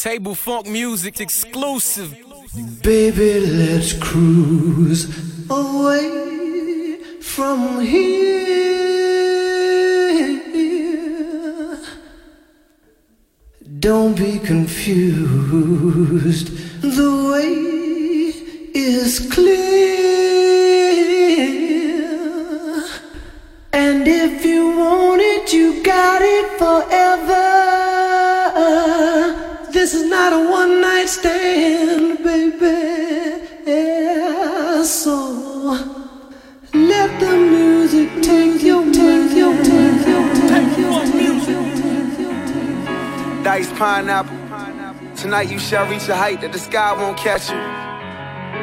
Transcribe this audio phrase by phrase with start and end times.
[0.00, 2.16] Table Funk Music exclusive.
[2.82, 5.08] Baby, let's cruise
[5.50, 8.38] away from here.
[13.80, 15.66] Don't be confused.
[16.80, 17.54] The way
[18.72, 19.58] is clear.
[23.72, 27.27] And if you want it, you got it forever.
[30.30, 33.46] Not a one night stand, baby.
[33.66, 35.14] Yeah, so
[36.74, 43.42] let the music take your, take your, take your, take your, take your.
[43.42, 44.36] Dice pineapple.
[45.16, 47.56] Tonight you shall reach a height that the sky won't catch you.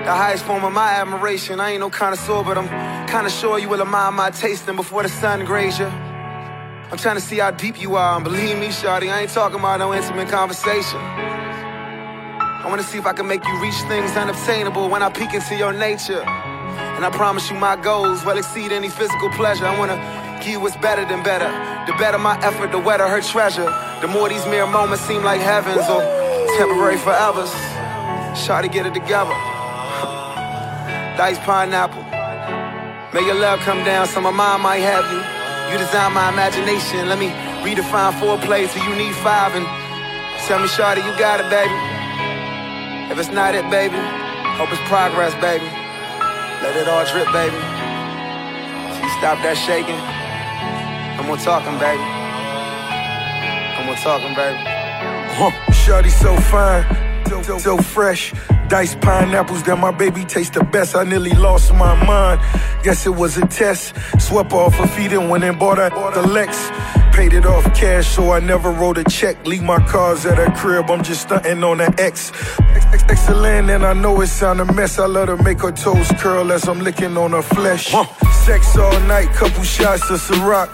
[0.05, 1.59] The highest form of my admiration.
[1.59, 2.69] I ain't no connoisseur, but I'm
[3.07, 5.87] kinda sure you will admire my tasting before the sun graze you.
[5.87, 9.57] I'm trying to see how deep you are, and believe me, Shawty, I ain't talking
[9.57, 11.01] about no intimate conversation.
[12.65, 15.55] I wanna see if I can make you reach things unobtainable when I peek into
[15.55, 16.23] your nature.
[16.23, 19.67] And I promise you my goals will exceed any physical pleasure.
[19.67, 20.01] I wanna
[20.41, 21.45] give you what's better than better.
[21.85, 23.69] The better my effort, the wetter her treasure.
[24.01, 26.01] The more these mere moments seem like heavens or
[26.57, 27.53] temporary forevers.
[28.33, 29.37] Shawty, get it together.
[31.21, 32.01] Dice pineapple.
[33.13, 35.21] May your love come down so my mind might have you.
[35.71, 37.09] You design my imagination.
[37.09, 37.29] Let me
[37.61, 39.65] redefine foreplay till you need five and
[40.47, 41.94] tell me, Shawty, you got it, baby.
[43.11, 43.97] If it's not it, baby,
[44.57, 45.65] hope it's progress, baby.
[46.63, 47.55] Let it all drip, baby.
[47.55, 50.01] You stop that shaking.
[51.19, 52.01] I'm gonna talking, baby.
[53.77, 54.57] I'm gonna talking, baby.
[55.37, 55.51] Huh.
[55.71, 56.83] Shawty so fine,
[57.27, 58.33] so, so, so fresh.
[58.69, 60.95] Diced pineapples that my baby taste the best.
[60.95, 62.41] I nearly lost my mind.
[62.83, 63.93] Guess it was a test.
[64.19, 66.71] Swept off her feet and went and bought her the Lex.
[67.15, 69.45] Paid it off cash, so I never wrote a check.
[69.47, 72.33] Leave my cars at her crib, I'm just stunting on the X.
[72.75, 74.99] Ex- ex- Excellent, and I know it sound a mess.
[74.99, 77.93] I let her make her toes curl as I'm licking on her flesh.
[78.45, 80.67] Sex all night, couple shots of Ciroc.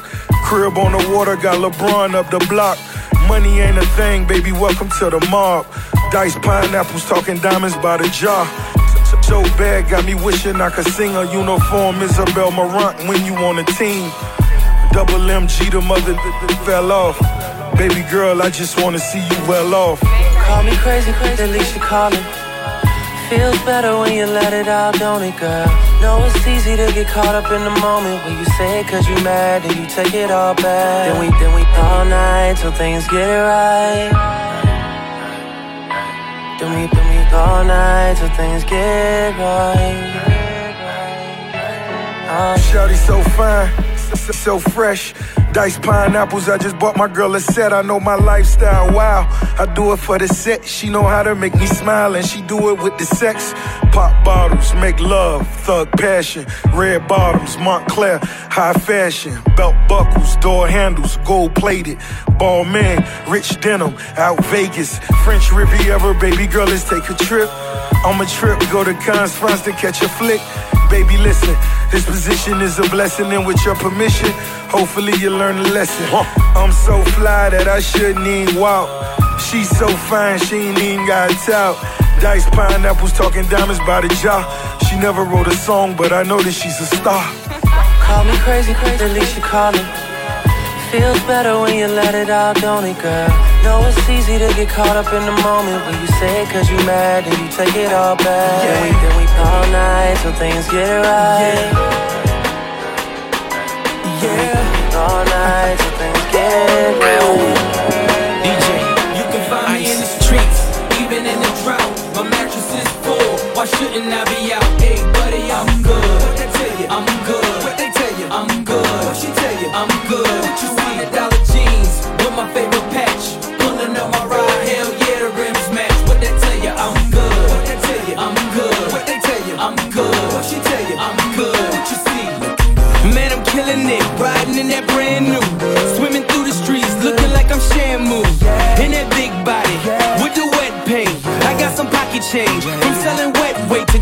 [0.46, 2.80] Crib on the water, got LeBron up the block.
[3.28, 5.68] Money ain't a thing, baby, welcome to the mob.
[6.12, 8.48] Diced pineapples, talking diamonds by the jar.
[9.22, 13.60] So bad, got me wishing I could sing a uniform Isabel Marant when you on
[13.60, 14.12] a team.
[14.92, 16.16] Double MG, the mother
[16.66, 17.18] fell off.
[17.78, 20.02] Baby girl, I just wanna see you well off.
[20.02, 22.26] Call me crazy, crazy, at least you're calling.
[23.30, 25.68] Feels better when you let it out, don't it, girl?
[26.02, 29.08] Know it's easy to get caught up in the moment when you say it cause
[29.08, 31.08] you mad and you take it all back.
[31.08, 34.12] Then we, then we all night till things get it right.
[36.60, 40.32] Then we, then we all night till things get right.
[42.34, 42.56] Oh,
[42.96, 43.70] so fine,
[44.22, 45.14] so, so fresh.
[45.54, 47.74] Diced pineapples, I just bought my girl a set.
[47.74, 49.28] I know my lifestyle, wow.
[49.60, 50.64] I do it for the set.
[50.66, 53.54] She know how to make me smile, and she do it with the sex.
[53.92, 56.46] Pop bottles, make love, thug passion.
[56.74, 59.38] Red bottoms, Moncler, high fashion.
[59.58, 61.98] Belt buckles, door handles, gold plated.
[62.38, 65.00] Ball man, rich denim, out Vegas.
[65.24, 67.50] French Riviera, baby girl, let's take a trip.
[68.06, 70.42] On a trip, go to Cannes, France to catch a flick.
[70.92, 71.56] Baby, listen,
[71.90, 74.30] this position is a blessing, and with your permission,
[74.68, 76.06] hopefully you learn a lesson.
[76.54, 78.90] I'm so fly that I shouldn't even walk.
[79.40, 81.80] She's so fine, she ain't even got tout.
[82.20, 84.44] Diced pineapples, talking diamonds by the jar.
[84.90, 87.24] She never wrote a song, but I know that she's a star.
[88.06, 90.01] Call me crazy, crazy, at least you're calling.
[90.92, 93.32] Feels better when you let it out, don't it, girl?
[93.64, 96.70] No, it's easy to get caught up in the moment when you say it cause
[96.70, 98.60] you mad and you take it all back.
[98.60, 101.72] Then we, then we all night till things get right.
[104.20, 105.00] Yeah.
[105.00, 107.56] All night till things get right.
[108.44, 108.68] DJ,
[109.16, 110.60] you can find me in the streets,
[111.00, 111.88] even in the drought.
[112.20, 113.40] My mattress is full.
[113.56, 114.81] Why shouldn't I be out?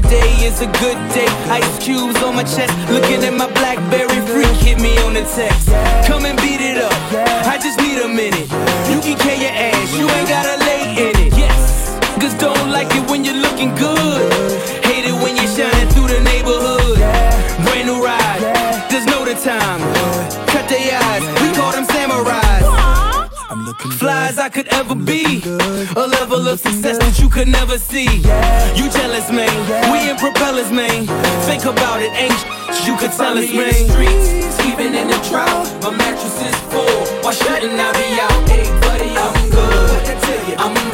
[0.09, 1.29] Today is a good day.
[1.53, 4.57] Ice cubes on my chest, looking at my Blackberry freak.
[4.57, 5.69] Hit me on the text.
[6.09, 6.97] Come and beat it up.
[7.45, 8.49] I just need a minute.
[8.89, 11.37] You can carry your ass, you ain't gotta lay in it.
[11.37, 13.98] Yes, cause don't like it when you're looking good.
[23.89, 23.99] Time.
[23.99, 24.37] Cut their eyes, we call them samurais.
[24.37, 25.41] Flies I could ever be.
[25.95, 28.05] A level of success that you could never see.
[28.75, 29.91] You jealous, man.
[29.91, 31.07] We in propellers, man.
[31.45, 33.73] Think about it, ain't you could tell us, man.
[33.73, 37.05] streets, even in the drought, my mattress is full.
[37.23, 38.49] Why shouldn't I be out?
[38.49, 39.89] Hey, buddy, I'm good.
[39.91, 40.55] What they tell you?
[40.57, 40.88] I'm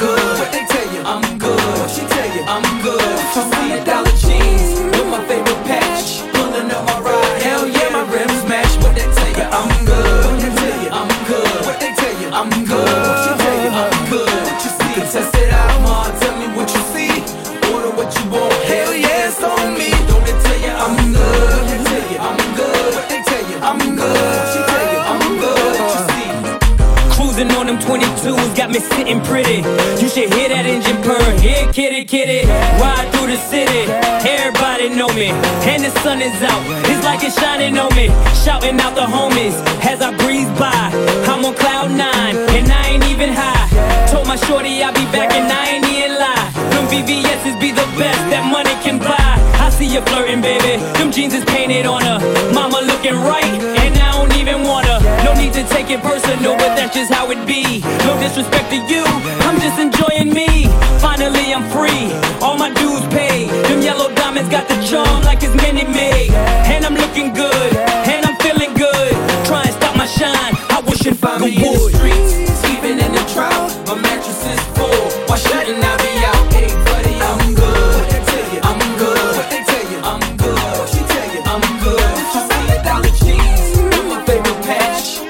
[35.16, 35.32] Me.
[35.64, 36.60] And the sun is out.
[36.92, 38.12] It's like it's shining on me.
[38.44, 40.92] Shouting out the homies as I breeze by.
[41.32, 43.64] I'm on cloud nine and I ain't even high.
[44.12, 46.52] Told my shorty I'll be back and I ain't even lie.
[46.76, 49.40] Them VVS's be the best that money can buy.
[49.64, 50.84] I see you flirting, baby.
[51.00, 52.20] Them jeans is painted on her.
[52.52, 55.00] Mama looking right, and I don't even want her.
[55.24, 57.80] No need to take it personal, but that's just how it be.
[58.04, 59.08] No disrespect to you,
[59.48, 60.68] I'm just enjoying me.
[61.00, 62.12] Finally, I'm free.
[62.44, 63.65] All my dues paid.
[63.86, 66.32] Yellow diamonds got the charm like it's mini made.
[66.74, 67.72] And I'm looking good,
[68.10, 69.12] and I'm feeling good.
[69.46, 70.54] Try and stop my shine.
[70.74, 72.34] I wish it find me in the streets,
[72.74, 73.70] even in the drought.
[73.86, 75.06] My mattress is full.
[75.30, 76.44] Why shouldn't I be out?
[76.52, 78.10] Hey, buddy, I'm good.
[78.66, 79.38] I'm good.
[79.38, 80.00] What they tell you?
[80.02, 80.58] I'm good.
[80.82, 81.42] What she tell you?
[81.46, 82.02] I'm good.
[82.90, 85.22] Dollar with my favorite patch.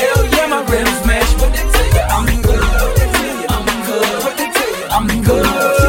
[0.00, 1.28] Hell yeah, my rims match.
[1.36, 2.04] What they tell you?
[2.08, 2.56] I'm good.
[2.56, 3.46] What they tell you?
[3.52, 4.24] I'm good.
[4.24, 4.86] What they tell you?
[4.96, 5.83] I'm good.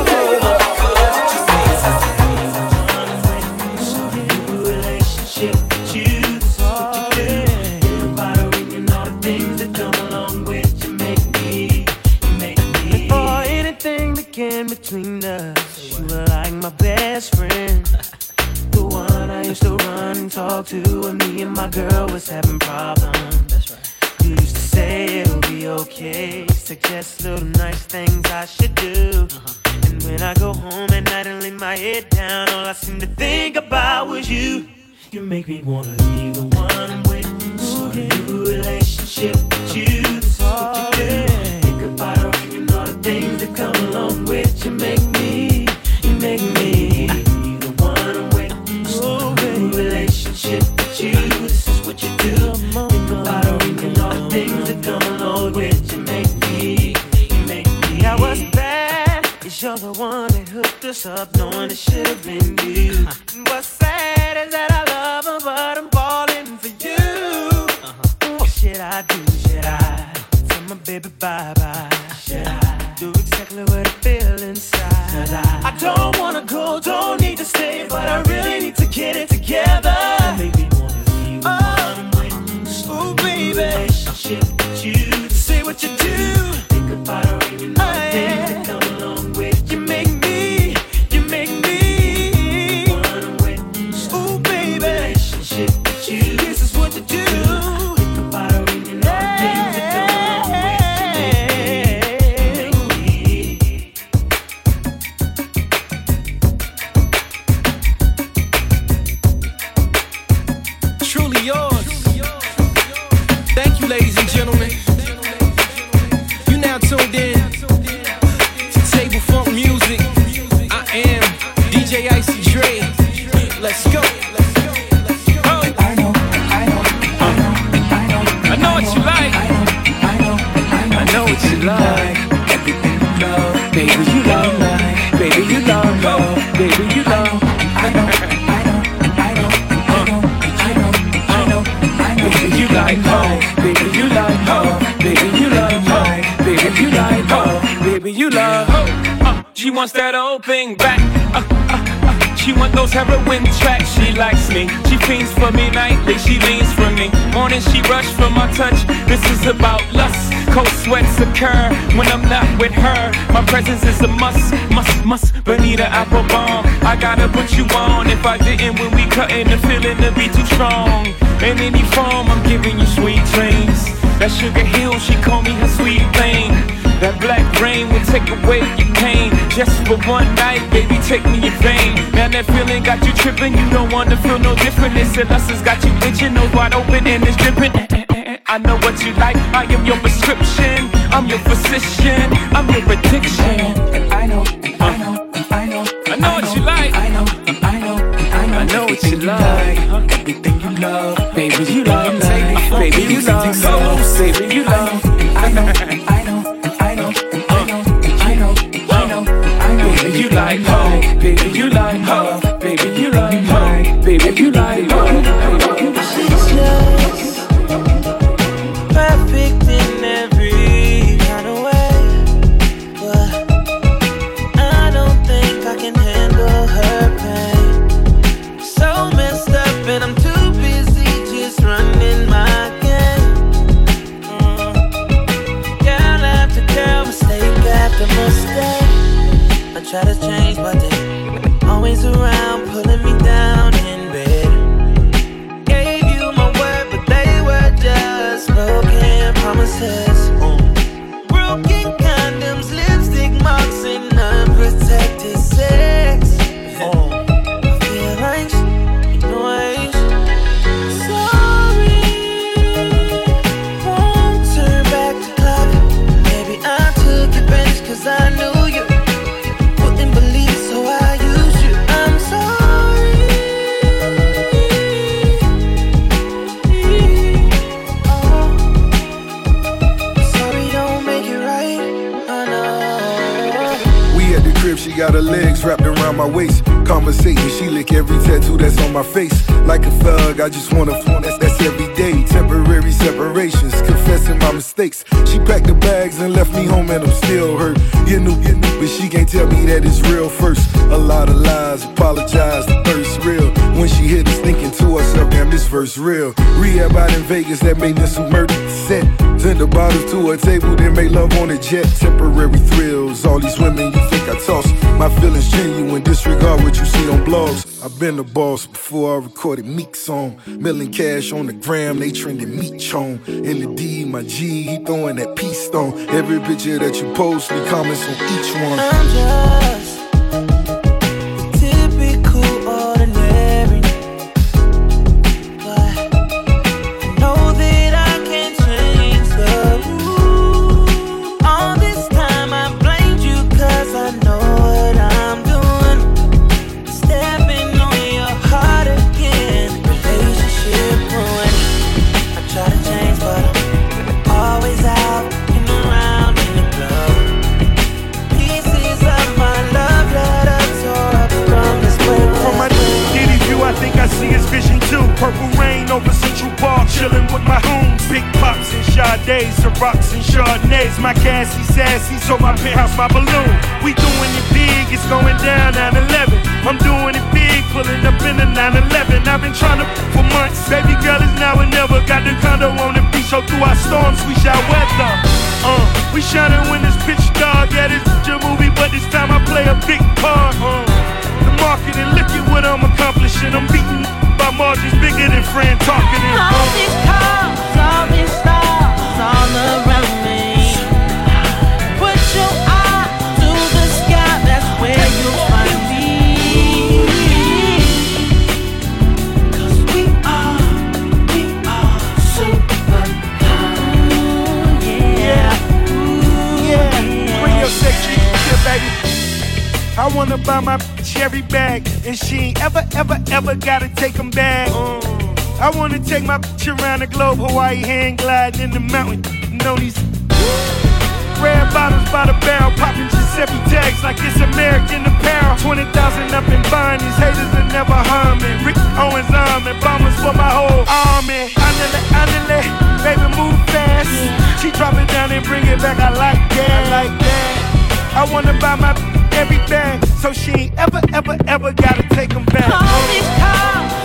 [162.59, 163.11] With her.
[163.33, 165.43] My presence is a must, must, must.
[165.43, 166.63] Bonita Applebum.
[166.83, 168.07] I gotta put you on.
[168.07, 171.07] If I didn't, when we cutting, the feeling to be too strong.
[171.43, 173.91] In any form, I'm giving you sweet dreams.
[174.23, 176.55] That sugar hill, she call me her sweet thing.
[177.03, 179.35] That black rain will take away your pain.
[179.51, 181.99] Just for one night, baby, take me in vain.
[182.15, 184.95] Now that feeling got you tripping, you don't wanna feel no different.
[184.95, 187.94] This and us has got you itching, nose wide open and it's dripping.
[188.55, 189.35] I know what you like.
[189.53, 190.89] I am your prescription.
[191.11, 192.31] I'm your physician.
[192.55, 193.59] I'm your addiction.
[193.91, 195.83] And I know, and I know, and I know.
[196.07, 196.93] I know what you like.
[196.95, 198.59] I know, and I know, and I know.
[198.59, 199.77] I know what you like.
[200.21, 202.17] Everything you love, Baby, you love.
[202.79, 203.59] Baby, you love.
[204.17, 205.03] Baby, you love.
[205.35, 208.89] I know, and I know, and I know, and I know, and I know, and
[208.89, 209.89] I know, and I know.
[210.01, 211.01] Baby, you like ho.
[211.19, 212.39] Baby, you like ho.
[212.59, 214.01] Baby, you like ho.
[214.01, 214.94] Baby, you like
[307.35, 309.03] Vegas, that made this murder set.
[309.45, 311.85] The bottles to a table, then make love on a jet.
[311.99, 314.65] Temporary thrills, all these women you think I toss.
[314.97, 317.83] My feelings genuine, disregard what you see on blogs.
[317.83, 320.39] I've been the boss before I recorded Meek song.
[320.47, 323.19] Milling cash on the gram, they trending meat chone.
[323.27, 325.93] In the D, my G, he throwing that peace stone.
[326.09, 328.79] Every picture that you post, me comments on each one.
[328.79, 329.94] I'm just
[420.45, 424.69] buy my cherry bag, and she ain't ever, ever, ever gotta take them back.
[425.59, 429.23] I wanna take my bitch around the globe, Hawaii hand gliding in the mountain.
[429.51, 429.97] You know these
[431.41, 435.57] red bottles by the barrel, popping Giuseppe tags like it's American apparel.
[435.57, 435.89] 20,000
[436.37, 438.51] up and buying, these haters will never harm me.
[438.61, 441.49] Rick Owens arm and bombers for my whole army.
[441.57, 442.61] Andale, andale,
[443.01, 444.13] baby move fast.
[444.61, 446.69] She drop it down and bring it back, I like that.
[446.69, 447.45] I like that.
[448.13, 452.69] I wanna buy my everything, so she ain't ever, ever, ever gotta take them back.
[452.71, 454.04] All these cars,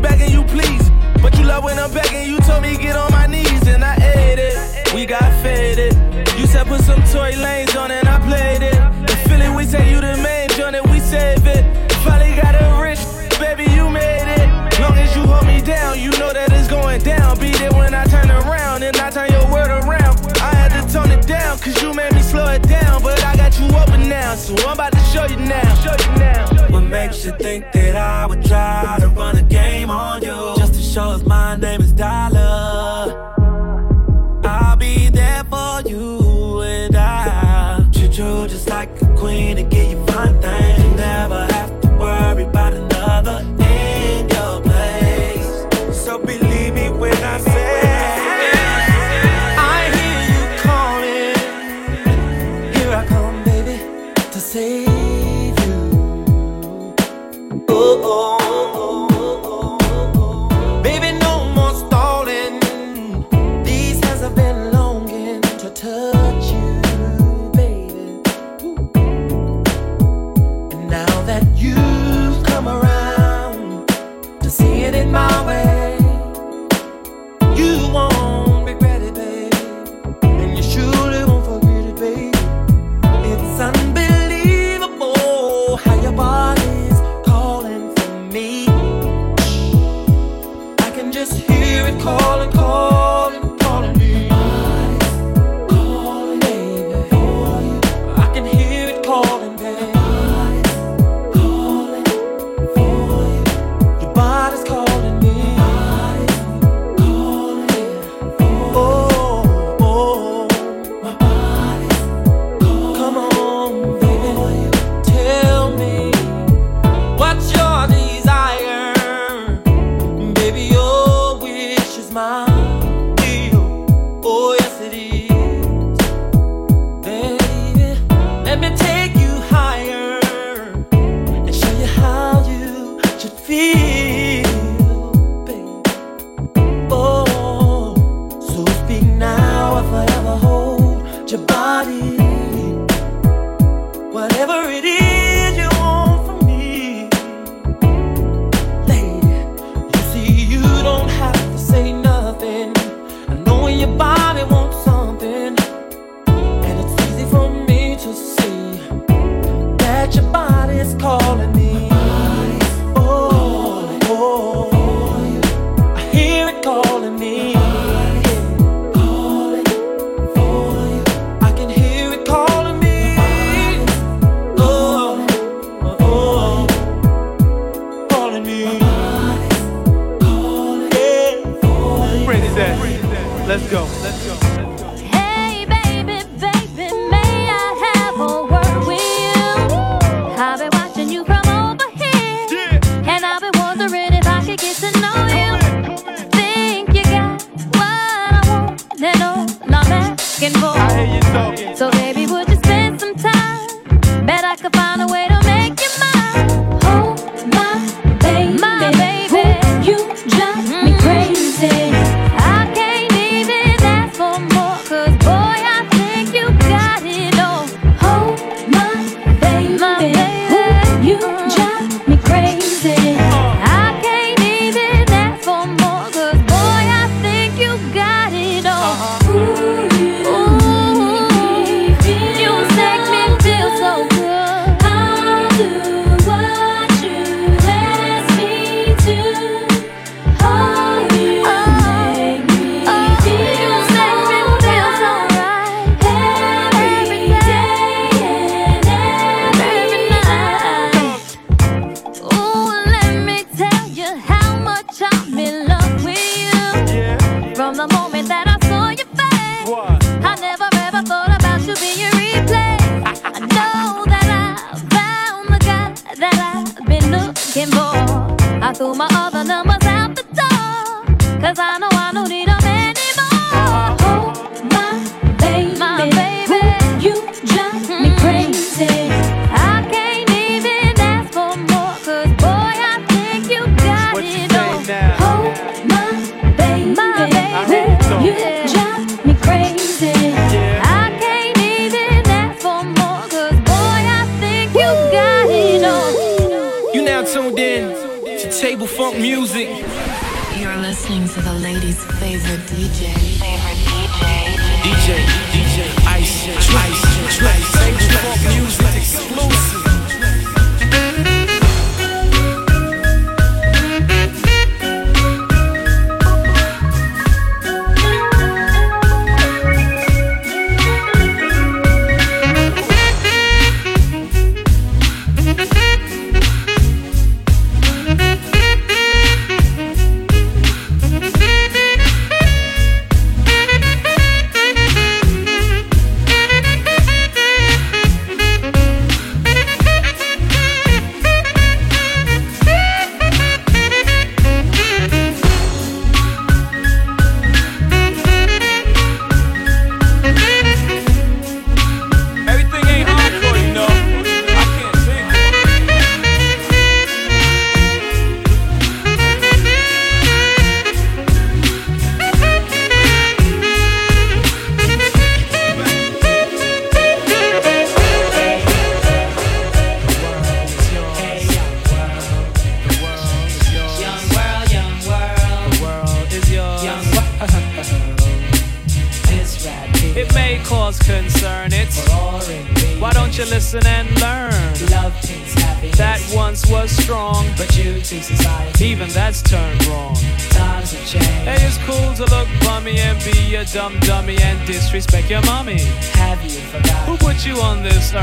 [0.00, 0.90] begging you please.
[1.22, 2.28] But you love when I'm begging.
[2.28, 4.94] You told me get on my knees and I ate it.
[4.94, 5.94] We got faded.
[6.38, 8.78] You said put some toy lanes on and I played it.
[9.06, 11.64] The Philly we say you the main joint and we save it.
[12.04, 13.00] Finally got a rich,
[13.38, 14.48] baby, you made it.
[14.80, 17.38] Long as you hold me down, you know that it's going down.
[17.38, 20.16] Be there when I turn around and I turn your word around.
[20.40, 23.02] I had to tone it down, cause you made me slow it down.
[23.02, 25.74] But I got you open now, so I'm about to show you now.
[25.84, 29.90] Show you now what makes you think that I would try to run a game
[29.90, 30.54] on you?
[30.56, 33.34] Just to show us my name is Dollar.
[34.44, 39.90] I'll be there for you and I treat you just like a queen and give
[39.90, 40.69] you fun things.
[153.98, 154.44] Bobby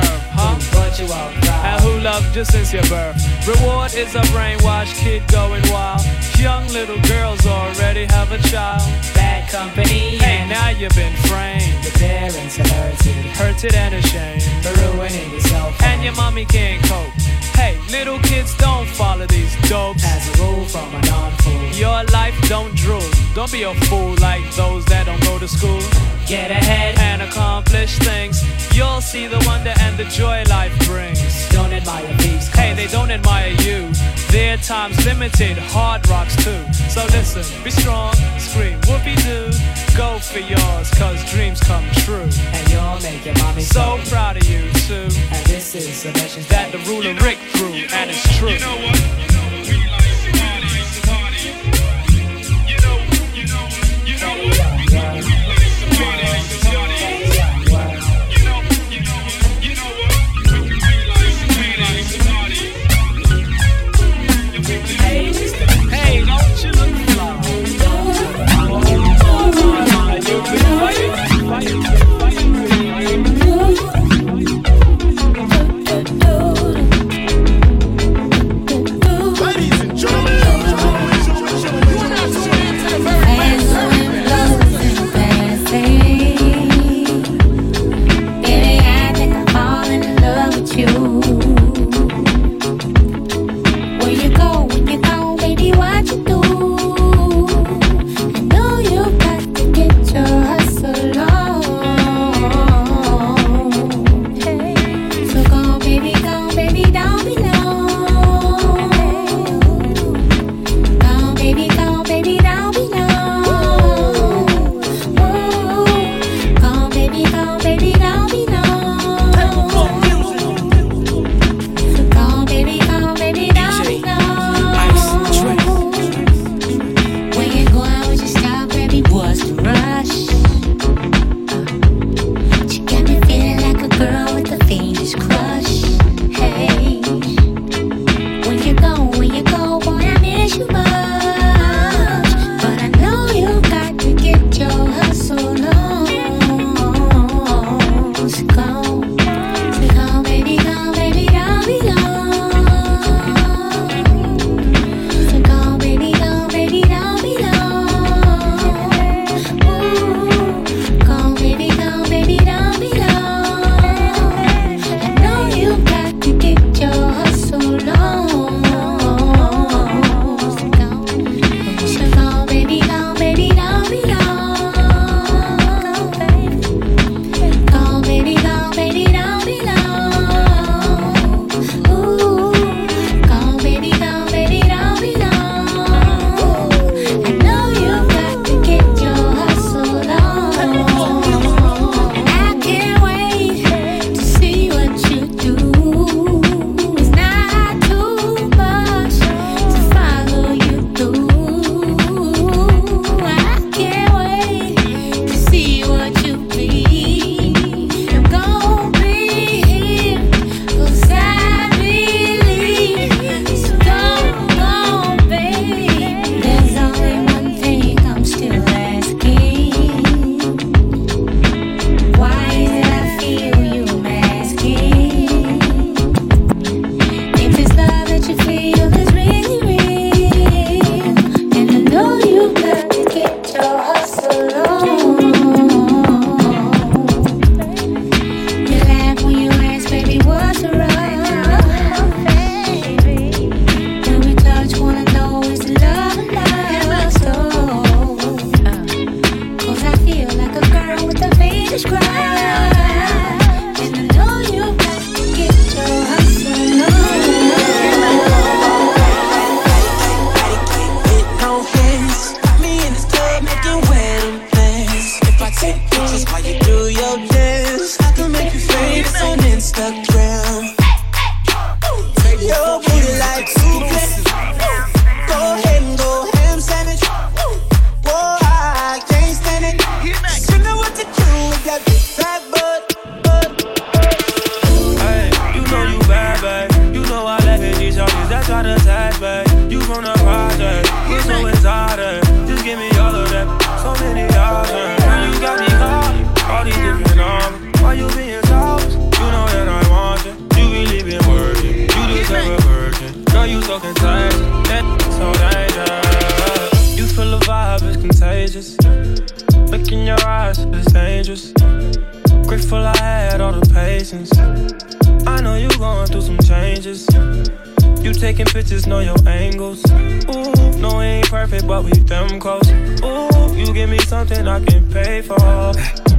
[0.07, 0.57] deserve, huh?
[0.71, 1.31] But you are.
[1.65, 3.17] And who loved you since your birth?
[3.47, 6.01] Reward is a brainwashed kid going wild.
[6.39, 8.81] Young little girls already have a child.
[9.13, 10.17] Bad company.
[10.17, 11.83] Hey, now you've been framed.
[11.83, 13.25] The parents are hurted.
[13.37, 14.43] Hurted and ashamed.
[14.63, 15.81] For ruining yourself.
[15.83, 17.13] And your mommy can't cope.
[17.57, 20.03] Hey, little kids don't follow these dopes.
[20.05, 21.63] As a rule, from a non fool.
[21.73, 23.09] Your life don't drool.
[23.33, 25.81] Don't be a fool like those that don't go to school.
[26.27, 28.43] Get ahead and accomplish things.
[28.75, 31.49] You'll see the wonder and the joy life brings.
[31.49, 32.47] Don't admire these.
[32.49, 33.91] Hey, they don't admire you.
[34.29, 36.61] Their time's limited, hard rocks too.
[36.93, 39.86] So listen, be strong, scream whoopee doo.
[39.97, 42.21] Go for yours, cause dreams come true.
[42.21, 45.09] And you're making mommy so proud of you, too.
[45.31, 48.11] And this is the message that the ruler you know, Rick threw, you know and
[48.11, 48.49] it's true.
[48.49, 49.36] You know what?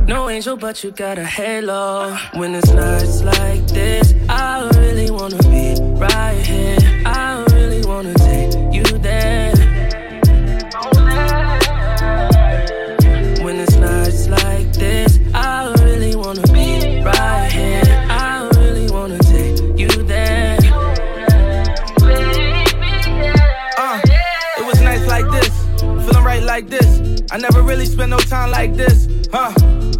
[0.08, 2.16] No angel, but you got a halo.
[2.32, 6.78] When it's nights like this, I really wanna be right here.
[7.04, 9.52] I really wanna take you there.
[13.44, 17.82] When it's nights like this, I really wanna be right here.
[18.08, 20.56] I really wanna take you there.
[23.76, 24.00] Uh,
[24.56, 25.52] it was nice like this,
[26.06, 27.20] feeling right like this.
[27.30, 29.52] I never really spent no time like this, huh?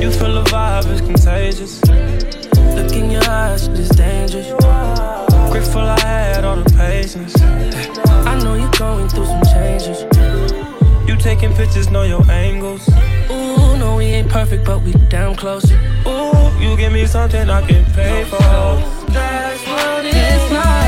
[0.00, 1.80] You feel the vibe is contagious.
[2.76, 4.48] Look in your eyes, it's dangerous.
[5.50, 7.34] Grateful I had all the patience.
[7.42, 10.02] I know you're going through some changes.
[11.08, 12.88] You taking pictures, know your angles.
[13.30, 15.70] Ooh, no, we ain't perfect, but we damn close.
[16.06, 18.38] Ooh, you give me something I can pay for.
[19.12, 20.87] That's what it's like.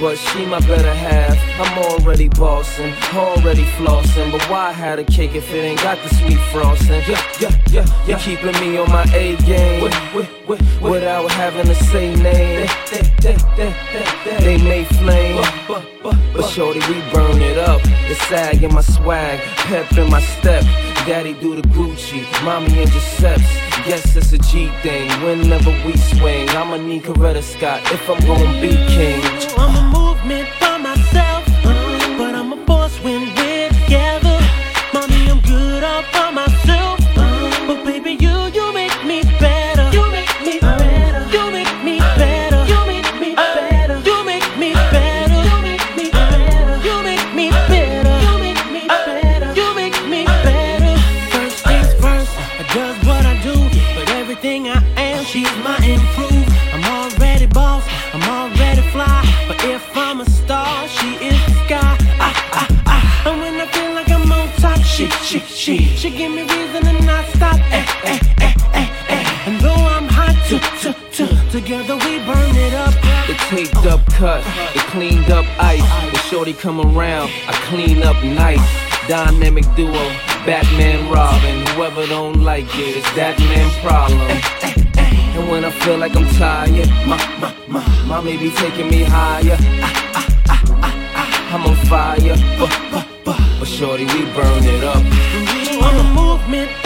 [0.00, 1.36] But she my better half.
[1.58, 4.30] I'm already bossing, already flossing.
[4.30, 7.02] But why had a cake if it ain't got the sweet frosting?
[7.08, 9.80] Yeah, yeah, yeah, you're keeping me on my A game.
[9.80, 12.68] Wi- wi- wi- Without having to say name.
[12.90, 13.74] They, they, they,
[14.24, 15.42] they, they may flame.
[16.32, 17.82] But shorty, we burn it up.
[17.82, 20.62] The sag in my swag, pep in my step.
[21.06, 23.42] Daddy do the Gucci, mommy in Giuseppe's.
[23.86, 25.08] Yes, it's a G thing.
[25.22, 29.85] Whenever we swing, I'ma need Coretta Scott if I'm gonna be king
[30.26, 30.65] me.
[65.26, 67.56] She, she, she, give me reason to not stop.
[67.72, 69.42] Eh, eh, eh, eh, eh.
[69.46, 72.94] And though I'm hot, t, t, t, together we burn it up.
[73.26, 75.82] The taped up cut, the cleaned up ice.
[76.12, 78.62] The shorty come around, I clean up nice.
[79.08, 79.92] Dynamic duo,
[80.46, 81.66] Batman Robin.
[81.74, 84.30] Whoever don't like it, it's that man problem.
[85.36, 89.02] And when I feel like I'm tired, my, my, my, my may be taking me
[89.02, 89.56] higher.
[89.82, 95.02] Ah, ah, ah, I'm on fire, but, but, but, shorty, we burn it up.
[95.82, 96.85] I'm a movement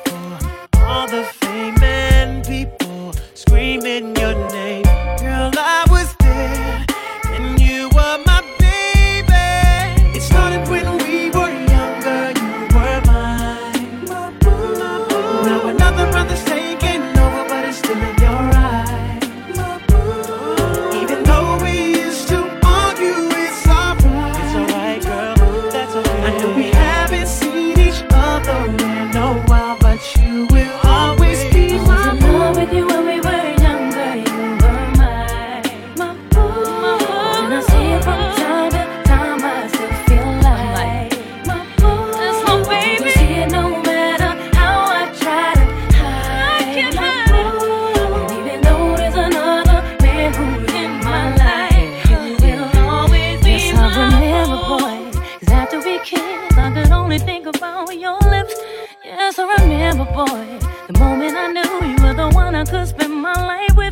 [59.91, 60.59] remember, boy.
[60.87, 63.90] The moment I knew you were the one I could spend my life with,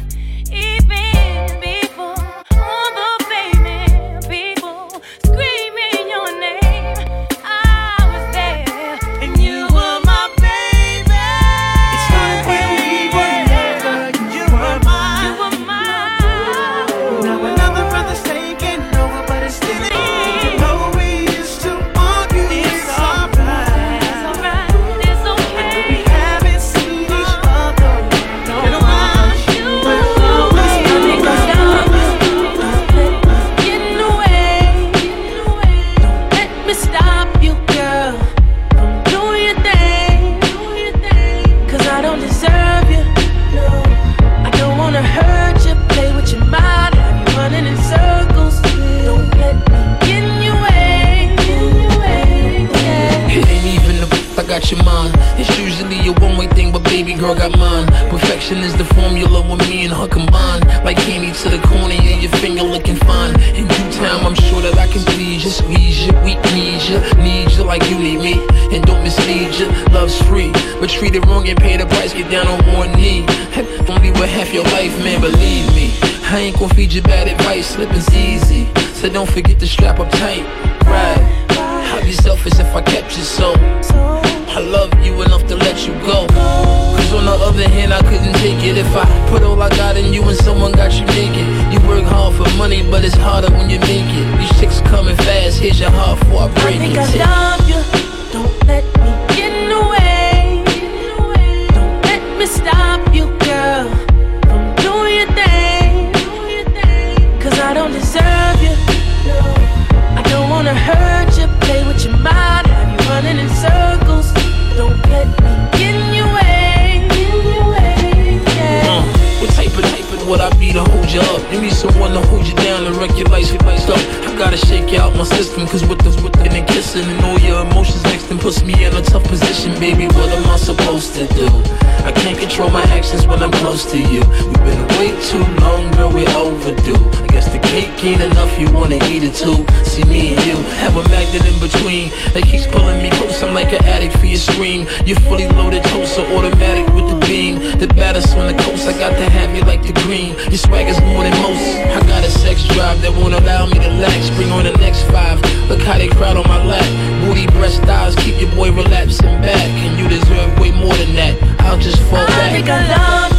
[75.31, 75.93] believe me.
[76.31, 78.67] I ain't gon' feed you bad advice, slipping's easy.
[78.93, 80.45] So don't forget to strap up tight,
[80.85, 81.21] right?
[81.93, 83.53] I'd be selfish if I kept you so.
[84.49, 86.27] I love you enough to let you go.
[86.27, 89.97] Cause on the other hand, I couldn't take it if I put all I got
[89.97, 91.47] in you and someone got you naked.
[91.73, 94.37] You work hard for money, but it's harder when you make it.
[94.37, 97.21] These chicks coming fast, here's your heart before I I break think it.
[97.21, 97.81] I love you.
[98.33, 98.98] Don't let
[110.69, 114.31] Wanna hurt you, play with your mind, have you running in circles.
[114.77, 117.07] Don't let me get in your way.
[117.09, 118.85] Get in your way, yeah.
[118.85, 119.01] Uh,
[119.41, 121.41] what type of type of would I be to hold you up?
[121.51, 123.97] You need someone to hold you down and wreck your life, your life up.
[124.27, 127.39] I gotta shake you out my system, cause with this, with and kissing and all
[127.39, 130.05] your emotions next and puts me in a tough position, baby.
[130.07, 131.47] What am I supposed to do?
[132.05, 134.21] I can't control my actions when I'm close to you.
[134.49, 137.01] We've been way too long, girl, we're overdue.
[137.23, 139.65] I guess the cake ain't enough, you wanna eat it too.
[139.83, 143.41] See me and you have a magnet in between that keeps pulling me close.
[143.43, 144.87] I'm like an addict for your scream.
[145.05, 147.59] You're fully loaded, toaster, automatic with the beam.
[147.79, 150.35] The baddest on the coast, I got to have you like the green.
[150.49, 151.63] Your swag is more than most.
[151.95, 154.29] I got a sex drive that won't allow me to lax.
[154.31, 155.39] Bring on the next five.
[155.69, 156.85] Look how they crowd on my lap.
[157.23, 159.69] Booty, breast, thighs, keep your boy relapsing back.
[159.85, 161.39] And you deserve way more than that.
[161.61, 163.38] I'll just fall I back.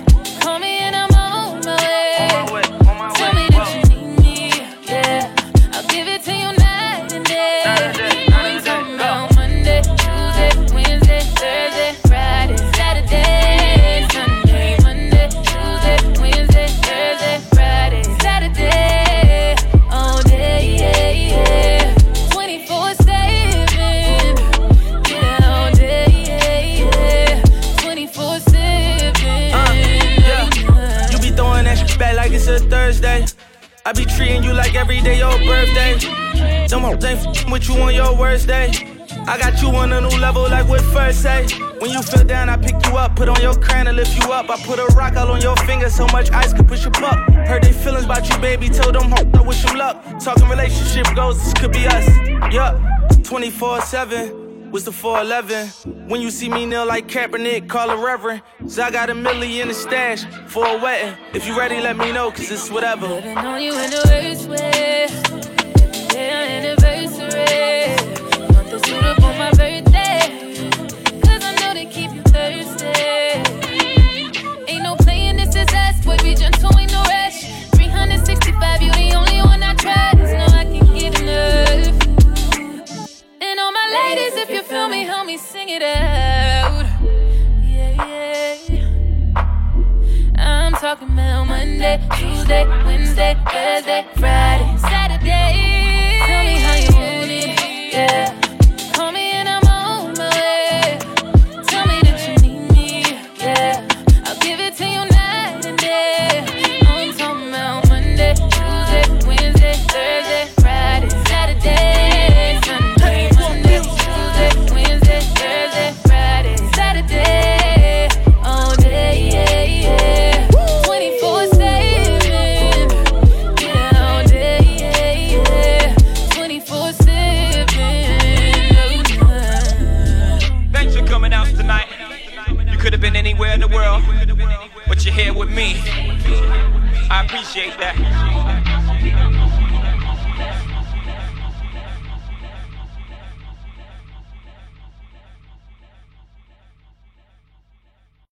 [33.91, 35.97] I be treating you like every day your birthday.
[36.69, 38.71] Them hoes ain't f***ing with you on your worst day.
[39.27, 41.45] I got you on a new level like what first say.
[41.79, 44.31] When you feel down, I pick you up, put on your crown and lift you
[44.31, 44.49] up.
[44.49, 47.33] I put a rock all on your finger, so much ice could push you up.
[47.33, 48.69] Heard they feelings about you, baby.
[48.69, 50.01] Told them hoes I wish them luck.
[50.21, 52.07] Talking relationship goals, this could be us.
[52.53, 52.79] Yup,
[53.25, 54.40] 24 7
[54.71, 56.07] was the 411.
[56.07, 58.41] When you see me kneel like Kaepernick, call a reverend.
[58.67, 61.17] So I got a million in the stash for a wedding.
[61.33, 63.07] If you ready, let me know, cause it's whatever.
[63.07, 65.07] Putting on you in the worst way.
[66.13, 67.60] Yeah, anniversary.